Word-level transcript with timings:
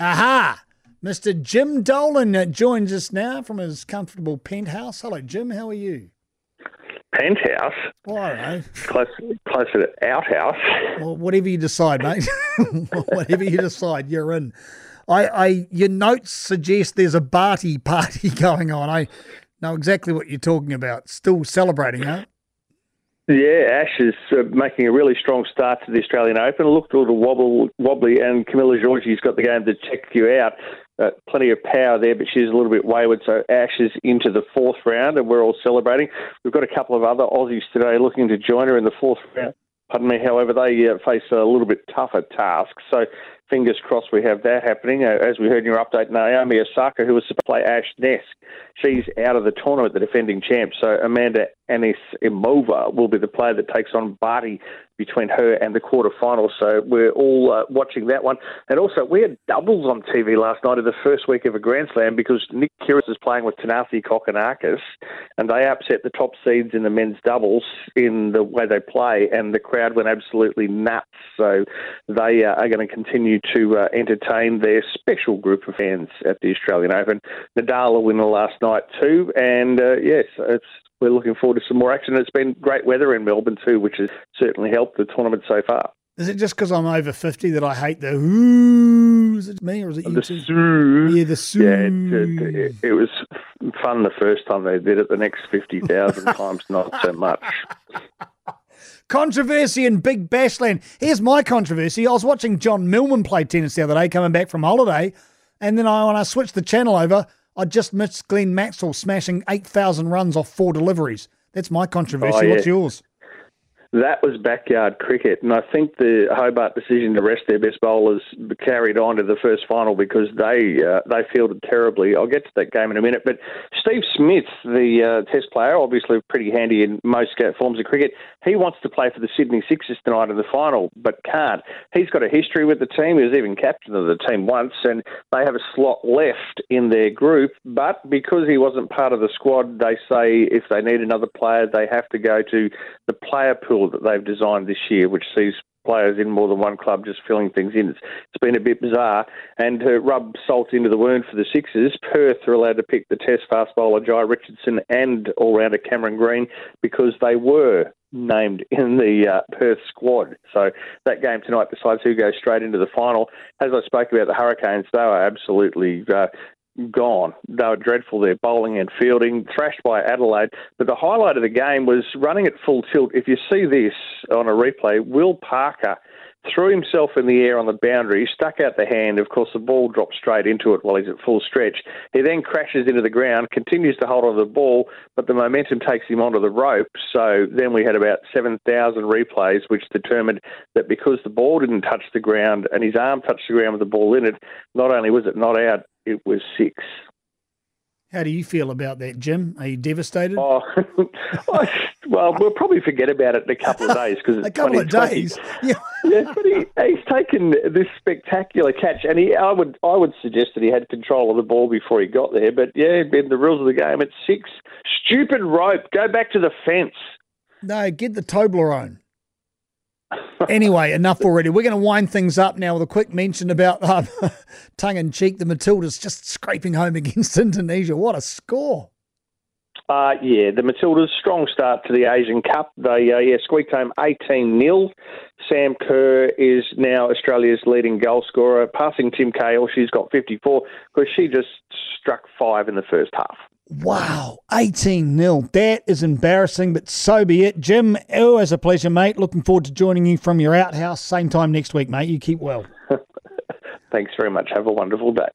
Aha! 0.00 0.64
Mr. 1.04 1.40
Jim 1.40 1.82
Dolan 1.82 2.52
joins 2.52 2.92
us 2.92 3.12
now 3.12 3.42
from 3.42 3.58
his 3.58 3.84
comfortable 3.84 4.38
penthouse. 4.38 5.02
Hello, 5.02 5.20
Jim. 5.20 5.50
How 5.50 5.68
are 5.68 5.74
you? 5.74 6.10
Penthouse? 7.14 7.74
Well, 8.06 8.18
I 8.18 8.28
don't 8.30 8.42
know. 8.42 8.62
Close, 8.86 9.06
closer 9.46 9.86
to 9.86 10.08
outhouse. 10.08 10.56
Well, 11.00 11.16
whatever 11.16 11.48
you 11.48 11.58
decide, 11.58 12.02
mate. 12.02 12.26
whatever 13.08 13.44
you 13.44 13.58
decide, 13.58 14.08
you're 14.08 14.32
in. 14.32 14.52
I, 15.06 15.26
I, 15.28 15.66
your 15.70 15.90
notes 15.90 16.32
suggest 16.32 16.96
there's 16.96 17.14
a 17.14 17.20
Barty 17.20 17.78
party 17.78 18.30
going 18.34 18.72
on. 18.72 18.90
I 18.90 19.06
know 19.60 19.74
exactly 19.74 20.12
what 20.12 20.28
you're 20.28 20.38
talking 20.40 20.72
about. 20.72 21.08
Still 21.08 21.44
celebrating, 21.44 22.02
huh? 22.02 22.24
Yeah, 23.26 23.82
Ash 23.82 24.00
is 24.00 24.14
uh, 24.32 24.42
making 24.50 24.86
a 24.86 24.92
really 24.92 25.14
strong 25.18 25.46
start 25.50 25.78
to 25.86 25.92
the 25.92 26.00
Australian 26.00 26.38
Open. 26.38 26.66
Looked 26.66 26.92
a 26.92 26.98
little 26.98 27.16
wobble, 27.16 27.70
wobbly, 27.78 28.20
and 28.20 28.46
Camila 28.46 28.82
Giorgi's 28.82 29.20
got 29.20 29.36
the 29.36 29.42
game 29.42 29.64
to 29.64 29.74
check 29.74 30.10
you 30.12 30.30
out. 30.30 30.52
Uh, 31.02 31.10
plenty 31.28 31.50
of 31.50 31.62
power 31.62 31.98
there, 31.98 32.14
but 32.14 32.26
she's 32.32 32.48
a 32.48 32.52
little 32.52 32.70
bit 32.70 32.84
wayward. 32.84 33.22
So 33.24 33.42
Ash 33.48 33.80
is 33.80 33.90
into 34.02 34.30
the 34.30 34.42
fourth 34.52 34.76
round, 34.84 35.16
and 35.16 35.26
we're 35.26 35.42
all 35.42 35.56
celebrating. 35.62 36.08
We've 36.44 36.52
got 36.52 36.64
a 36.64 36.74
couple 36.74 36.96
of 36.96 37.02
other 37.02 37.24
Aussies 37.24 37.62
today 37.72 37.98
looking 37.98 38.28
to 38.28 38.36
join 38.36 38.68
her 38.68 38.76
in 38.76 38.84
the 38.84 38.92
fourth 39.00 39.18
round. 39.34 39.54
Pardon 39.90 40.08
me. 40.08 40.18
However, 40.22 40.52
they 40.52 40.86
uh, 40.86 40.98
face 41.04 41.22
a 41.32 41.36
little 41.36 41.66
bit 41.66 41.80
tougher 41.94 42.22
task. 42.36 42.76
So 42.92 43.06
fingers 43.54 43.78
crossed 43.84 44.08
we 44.12 44.20
have 44.20 44.42
that 44.42 44.64
happening. 44.64 45.04
Uh, 45.04 45.16
as 45.24 45.38
we 45.38 45.46
heard 45.46 45.58
in 45.58 45.64
your 45.64 45.78
update, 45.78 46.10
Naomi 46.10 46.58
Osaka, 46.58 47.04
who 47.04 47.14
was 47.14 47.22
to 47.28 47.36
play 47.46 47.62
Ash 47.62 47.84
Ness, 47.98 48.22
she's 48.84 49.04
out 49.24 49.36
of 49.36 49.44
the 49.44 49.52
tournament, 49.52 49.94
the 49.94 50.00
defending 50.00 50.40
champ. 50.40 50.72
So 50.80 50.96
Amanda 51.04 51.46
Anisimova 51.70 52.92
will 52.92 53.06
be 53.06 53.18
the 53.18 53.28
player 53.28 53.54
that 53.54 53.72
takes 53.72 53.92
on 53.94 54.18
Barty 54.20 54.60
between 54.96 55.28
her 55.28 55.54
and 55.54 55.74
the 55.74 55.80
quarterfinals. 55.80 56.50
So 56.60 56.82
we're 56.84 57.10
all 57.10 57.52
uh, 57.52 57.64
watching 57.68 58.06
that 58.08 58.22
one. 58.22 58.36
And 58.68 58.78
also, 58.78 59.04
we 59.04 59.22
had 59.22 59.36
doubles 59.48 59.86
on 59.86 60.02
TV 60.02 60.40
last 60.40 60.62
night 60.64 60.78
in 60.78 60.84
the 60.84 60.92
first 61.02 61.26
week 61.28 61.44
of 61.46 61.54
a 61.54 61.58
Grand 61.58 61.88
Slam 61.92 62.14
because 62.14 62.46
Nick 62.52 62.70
Kyrgios 62.82 63.08
is 63.08 63.16
playing 63.22 63.44
with 63.44 63.56
Thanasi 63.56 64.02
Kokkinakis, 64.02 64.78
and 65.36 65.50
they 65.50 65.66
upset 65.66 66.02
the 66.04 66.10
top 66.10 66.32
seeds 66.44 66.70
in 66.74 66.84
the 66.84 66.90
men's 66.90 67.16
doubles 67.24 67.64
in 67.96 68.32
the 68.32 68.42
way 68.42 68.66
they 68.66 68.80
play, 68.80 69.28
and 69.32 69.54
the 69.54 69.58
crowd 69.58 69.96
went 69.96 70.08
absolutely 70.08 70.68
nuts. 70.68 71.06
So 71.36 71.64
they 72.08 72.44
uh, 72.44 72.54
are 72.54 72.68
going 72.68 72.86
to 72.86 72.92
continue 72.92 73.40
to 73.54 73.78
uh, 73.78 73.88
entertain 73.92 74.60
their 74.60 74.82
special 74.92 75.36
group 75.38 75.66
of 75.68 75.74
fans 75.76 76.08
at 76.28 76.38
the 76.40 76.52
Australian 76.52 76.92
Open. 76.92 77.20
Nadal 77.58 77.96
a 77.96 78.00
winner 78.00 78.24
last 78.24 78.54
night 78.62 78.84
too, 79.00 79.32
and 79.36 79.80
uh, 79.80 79.96
yes, 79.96 80.24
it's 80.38 80.64
we're 81.00 81.10
looking 81.10 81.34
forward 81.34 81.60
to 81.60 81.66
some 81.68 81.78
more 81.78 81.92
action. 81.92 82.16
It's 82.16 82.30
been 82.30 82.54
great 82.60 82.86
weather 82.86 83.14
in 83.14 83.24
Melbourne 83.24 83.58
too, 83.66 83.78
which 83.80 83.96
has 83.98 84.08
certainly 84.38 84.70
helped 84.70 84.96
the 84.96 85.04
tournament 85.04 85.42
so 85.46 85.60
far. 85.66 85.90
Is 86.16 86.28
it 86.28 86.36
just 86.36 86.54
because 86.54 86.70
I'm 86.70 86.86
over 86.86 87.12
50 87.12 87.50
that 87.50 87.64
I 87.64 87.74
hate 87.74 88.00
the 88.00 88.14
ooh? 88.14 89.36
Is 89.36 89.48
it 89.48 89.60
me 89.60 89.82
or 89.82 89.90
is 89.90 89.98
it 89.98 90.06
you 90.06 90.12
The 90.12 90.22
too? 90.22 91.10
Yeah, 91.12 91.24
the 91.24 91.34
soo. 91.34 91.64
Yeah, 91.64 92.50
it, 92.50 92.54
it, 92.54 92.74
it 92.84 92.92
was 92.92 93.08
fun 93.82 94.04
the 94.04 94.12
first 94.18 94.46
time 94.46 94.62
they 94.62 94.78
did 94.78 94.98
it. 94.98 95.08
The 95.08 95.16
next 95.16 95.40
50,000 95.50 96.24
times, 96.34 96.62
not 96.68 96.94
so 97.02 97.12
much. 97.12 97.42
Controversy 99.08 99.86
in 99.86 99.98
Big 99.98 100.28
Bashland. 100.30 100.82
Here's 100.98 101.20
my 101.20 101.42
controversy. 101.42 102.06
I 102.06 102.12
was 102.12 102.24
watching 102.24 102.58
John 102.58 102.88
Millman 102.88 103.22
play 103.22 103.44
tennis 103.44 103.74
the 103.74 103.82
other 103.82 103.94
day, 103.94 104.08
coming 104.08 104.32
back 104.32 104.48
from 104.48 104.62
holiday, 104.62 105.12
and 105.60 105.78
then 105.78 105.86
I, 105.86 106.04
when 106.04 106.16
I 106.16 106.22
switched 106.22 106.54
the 106.54 106.62
channel 106.62 106.96
over, 106.96 107.26
I 107.56 107.64
just 107.64 107.92
missed 107.92 108.26
Glenn 108.28 108.54
Maxwell 108.54 108.92
smashing 108.92 109.44
8,000 109.48 110.08
runs 110.08 110.36
off 110.36 110.48
four 110.48 110.72
deliveries. 110.72 111.28
That's 111.52 111.70
my 111.70 111.86
controversy. 111.86 112.36
Oh, 112.36 112.42
yeah. 112.42 112.54
What's 112.54 112.66
yours? 112.66 113.02
That 113.94 114.24
was 114.24 114.36
backyard 114.42 114.98
cricket, 114.98 115.38
and 115.44 115.52
I 115.52 115.60
think 115.72 115.98
the 115.98 116.26
Hobart 116.28 116.74
decision 116.74 117.14
to 117.14 117.22
rest 117.22 117.42
their 117.46 117.60
best 117.60 117.80
bowlers 117.80 118.22
carried 118.58 118.98
on 118.98 119.14
to 119.16 119.22
the 119.22 119.36
first 119.40 119.66
final 119.68 119.94
because 119.94 120.26
they 120.36 120.82
uh, 120.82 120.98
they 121.08 121.22
fielded 121.32 121.62
terribly. 121.62 122.16
I'll 122.16 122.26
get 122.26 122.42
to 122.42 122.50
that 122.56 122.72
game 122.72 122.90
in 122.90 122.96
a 122.96 123.02
minute, 123.02 123.22
but 123.24 123.38
Steve 123.78 124.02
Smith, 124.16 124.50
the 124.64 125.22
uh, 125.22 125.30
Test 125.30 125.46
player, 125.52 125.76
obviously 125.76 126.18
pretty 126.28 126.50
handy 126.50 126.82
in 126.82 126.98
most 127.04 127.40
forms 127.56 127.78
of 127.78 127.84
cricket. 127.84 128.10
He 128.44 128.56
wants 128.56 128.78
to 128.82 128.88
play 128.88 129.10
for 129.14 129.20
the 129.20 129.28
Sydney 129.36 129.62
Sixers 129.68 129.98
tonight 130.04 130.28
in 130.28 130.36
the 130.36 130.50
final, 130.50 130.90
but 130.96 131.22
can't. 131.24 131.62
He's 131.94 132.10
got 132.10 132.24
a 132.24 132.28
history 132.28 132.64
with 132.64 132.80
the 132.80 132.86
team. 132.86 133.18
He 133.18 133.24
was 133.24 133.36
even 133.36 133.54
captain 133.54 133.94
of 133.94 134.06
the 134.06 134.18
team 134.26 134.48
once, 134.48 134.72
and 134.82 135.04
they 135.30 135.44
have 135.44 135.54
a 135.54 135.62
slot 135.76 136.00
left 136.02 136.60
in 136.68 136.90
their 136.90 137.10
group. 137.10 137.52
But 137.64 138.10
because 138.10 138.48
he 138.48 138.58
wasn't 138.58 138.90
part 138.90 139.12
of 139.12 139.20
the 139.20 139.28
squad, 139.32 139.78
they 139.78 139.94
say 140.10 140.48
if 140.50 140.64
they 140.68 140.82
need 140.82 141.00
another 141.00 141.28
player, 141.28 141.68
they 141.72 141.86
have 141.92 142.08
to 142.08 142.18
go 142.18 142.42
to 142.50 142.70
the 143.06 143.12
player 143.12 143.54
pool 143.54 143.83
that 143.90 144.02
they've 144.04 144.24
designed 144.24 144.66
this 144.66 144.90
year, 144.90 145.08
which 145.08 145.24
sees 145.34 145.54
players 145.84 146.18
in 146.18 146.30
more 146.30 146.48
than 146.48 146.58
one 146.58 146.76
club 146.76 147.04
just 147.04 147.20
filling 147.26 147.50
things 147.50 147.72
in. 147.74 147.90
It's, 147.90 147.98
it's 148.02 148.40
been 148.40 148.56
a 148.56 148.60
bit 148.60 148.80
bizarre. 148.80 149.26
And 149.58 149.80
to 149.80 150.00
rub 150.00 150.34
salt 150.46 150.72
into 150.72 150.88
the 150.88 150.96
wound 150.96 151.24
for 151.30 151.36
the 151.36 151.44
Sixers, 151.54 151.96
Perth 152.12 152.38
are 152.46 152.54
allowed 152.54 152.78
to 152.78 152.82
pick 152.82 153.06
the 153.08 153.16
Test 153.16 153.42
fast 153.50 153.72
bowler 153.76 154.00
Jhye 154.00 154.28
Richardson 154.28 154.80
and 154.88 155.28
all-rounder 155.36 155.78
Cameron 155.78 156.16
Green 156.16 156.46
because 156.82 157.12
they 157.20 157.36
were 157.36 157.92
named 158.12 158.64
in 158.70 158.96
the 158.96 159.26
uh, 159.28 159.58
Perth 159.58 159.78
squad. 159.88 160.36
So 160.52 160.70
that 161.04 161.20
game 161.20 161.40
tonight 161.44 161.68
decides 161.70 162.00
who 162.02 162.14
goes 162.14 162.34
straight 162.38 162.62
into 162.62 162.78
the 162.78 162.86
final. 162.94 163.28
As 163.60 163.70
I 163.72 163.84
spoke 163.84 164.12
about 164.12 164.28
the 164.28 164.34
Hurricanes, 164.34 164.86
they 164.92 165.00
were 165.00 165.22
absolutely 165.22 166.04
uh, 166.12 166.28
gone. 166.90 167.34
They 167.48 167.64
were 167.64 167.76
dreadful. 167.76 168.20
Their 168.20 168.36
bowling 168.36 168.78
and 168.78 168.90
fielding, 169.00 169.46
thrashed 169.54 169.82
by 169.82 170.02
Adelaide. 170.02 170.50
But 170.78 170.86
the 170.86 170.94
highlight 170.94 171.36
of 171.36 171.42
the 171.42 171.48
game 171.48 171.86
was 171.86 172.04
running 172.16 172.46
at 172.46 172.54
full 172.64 172.82
tilt. 172.92 173.10
If 173.14 173.28
you 173.28 173.36
see 173.52 173.64
this 173.66 173.94
on 174.34 174.48
a 174.48 174.52
replay, 174.52 175.04
Will 175.04 175.34
Parker 175.34 175.96
threw 176.52 176.70
himself 176.70 177.10
in 177.16 177.26
the 177.26 177.40
air 177.42 177.58
on 177.58 177.66
the 177.66 177.78
boundary, 177.80 178.28
stuck 178.32 178.60
out 178.60 178.76
the 178.76 178.86
hand. 178.86 179.18
Of 179.18 179.28
course, 179.28 179.48
the 179.52 179.58
ball 179.58 179.88
dropped 179.88 180.14
straight 180.14 180.46
into 180.46 180.74
it 180.74 180.84
while 180.84 180.96
he's 180.96 181.08
at 181.08 181.20
full 181.24 181.40
stretch. 181.40 181.78
He 182.12 182.20
then 182.22 182.42
crashes 182.42 182.86
into 182.86 183.00
the 183.00 183.10
ground, 183.10 183.50
continues 183.50 183.96
to 183.98 184.06
hold 184.06 184.24
on 184.24 184.36
to 184.36 184.44
the 184.44 184.50
ball, 184.50 184.88
but 185.16 185.26
the 185.26 185.34
momentum 185.34 185.80
takes 185.80 186.06
him 186.06 186.20
onto 186.20 186.40
the 186.40 186.50
rope. 186.50 186.88
So 187.12 187.46
then 187.50 187.72
we 187.72 187.84
had 187.84 187.96
about 187.96 188.18
7,000 188.34 189.02
replays, 189.04 189.60
which 189.68 189.88
determined 189.90 190.40
that 190.74 190.88
because 190.88 191.18
the 191.24 191.30
ball 191.30 191.60
didn't 191.60 191.82
touch 191.82 192.02
the 192.12 192.20
ground 192.20 192.68
and 192.72 192.84
his 192.84 192.96
arm 192.96 193.22
touched 193.22 193.48
the 193.48 193.54
ground 193.54 193.72
with 193.72 193.80
the 193.80 193.86
ball 193.86 194.14
in 194.14 194.26
it, 194.26 194.34
not 194.74 194.94
only 194.94 195.10
was 195.10 195.26
it 195.26 195.36
not 195.36 195.58
out, 195.58 195.84
it 196.06 196.24
was 196.24 196.40
six. 196.58 196.82
How 198.12 198.22
do 198.22 198.30
you 198.30 198.44
feel 198.44 198.70
about 198.70 199.00
that, 199.00 199.18
Jim? 199.18 199.56
Are 199.58 199.66
you 199.66 199.76
devastated? 199.76 200.38
Oh, 200.38 200.62
well, 202.08 202.36
we'll 202.38 202.52
probably 202.52 202.80
forget 202.80 203.10
about 203.10 203.34
it 203.34 203.42
in 203.42 203.50
a 203.50 203.56
couple 203.56 203.90
of 203.90 203.96
days 204.04 204.18
because 204.18 204.38
it's 204.38 204.46
a 204.46 204.52
couple 204.52 204.78
of 204.78 204.88
days. 204.88 205.36
Yeah. 205.64 205.74
yeah, 206.04 206.32
but 206.34 206.44
he, 206.44 206.66
he's 206.80 207.04
taken 207.10 207.50
this 207.50 207.86
spectacular 207.98 208.72
catch, 208.72 209.04
and 209.04 209.18
he, 209.18 209.34
I 209.34 209.50
would, 209.50 209.78
I 209.82 209.96
would 209.96 210.12
suggest 210.22 210.48
that 210.54 210.62
he 210.62 210.70
had 210.70 210.88
control 210.90 211.30
of 211.30 211.36
the 211.36 211.42
ball 211.42 211.68
before 211.68 212.00
he 212.00 212.06
got 212.06 212.32
there. 212.32 212.52
But 212.52 212.70
yeah, 212.74 213.02
in 213.12 213.28
the 213.30 213.36
rules 213.38 213.60
of 213.60 213.66
the 213.66 213.72
game, 213.72 214.00
it's 214.00 214.12
six. 214.26 214.48
Stupid 215.04 215.42
rope. 215.42 215.90
Go 215.92 216.06
back 216.06 216.30
to 216.32 216.38
the 216.38 216.50
fence. 216.64 216.94
No, 217.62 217.90
get 217.90 218.14
the 218.14 218.22
Toblerone. 218.22 218.98
Anyway, 220.48 220.92
enough 220.92 221.20
already. 221.22 221.48
We're 221.48 221.62
going 221.62 221.72
to 221.72 221.76
wind 221.76 222.10
things 222.10 222.38
up 222.38 222.58
now 222.58 222.74
with 222.74 222.82
a 222.82 222.86
quick 222.86 223.12
mention 223.12 223.50
about 223.50 223.82
um, 223.82 224.08
tongue 224.76 224.96
in 224.96 225.10
cheek. 225.10 225.38
The 225.38 225.44
Matildas 225.44 226.00
just 226.00 226.28
scraping 226.28 226.74
home 226.74 226.96
against 226.96 227.36
Indonesia. 227.38 227.96
What 227.96 228.14
a 228.14 228.20
score! 228.20 228.90
Uh, 229.88 230.12
yeah, 230.22 230.50
the 230.50 230.62
Matildas 230.62 231.08
strong 231.20 231.46
start 231.52 231.80
to 231.86 231.92
the 231.92 232.10
Asian 232.10 232.40
Cup. 232.40 232.72
They 232.78 233.12
uh, 233.12 233.18
yeah 233.18 233.36
squeaked 233.42 233.72
home 233.72 233.92
eighteen 234.00 234.58
0 234.58 234.90
Sam 235.46 235.74
Kerr 235.78 236.30
is 236.38 236.64
now 236.78 237.10
Australia's 237.10 237.60
leading 237.66 237.98
goal 237.98 238.24
scorer, 238.26 238.66
passing 238.66 239.10
Tim 239.10 239.30
Cahill. 239.30 239.68
She's 239.74 239.90
got 239.90 240.10
fifty 240.10 240.38
four 240.42 240.62
because 240.94 241.10
she 241.14 241.28
just 241.28 241.48
struck 242.00 242.22
five 242.38 242.68
in 242.68 242.76
the 242.76 242.84
first 242.88 243.10
half. 243.14 243.36
Wow, 243.70 244.38
18 244.52 245.16
0. 245.16 245.48
That 245.52 245.84
is 245.86 246.02
embarrassing, 246.02 246.74
but 246.74 246.88
so 246.88 247.24
be 247.24 247.44
it. 247.44 247.60
Jim, 247.60 247.96
always 248.14 248.52
a 248.52 248.58
pleasure, 248.58 248.90
mate. 248.90 249.18
Looking 249.18 249.42
forward 249.42 249.64
to 249.64 249.72
joining 249.72 250.04
you 250.04 250.18
from 250.18 250.38
your 250.38 250.54
outhouse. 250.54 251.00
Same 251.00 251.28
time 251.30 251.50
next 251.50 251.72
week, 251.72 251.88
mate. 251.88 252.08
You 252.08 252.18
keep 252.18 252.40
well. 252.40 252.66
Thanks 253.92 254.12
very 254.18 254.30
much. 254.30 254.50
Have 254.54 254.66
a 254.66 254.72
wonderful 254.72 255.12
day. 255.12 255.28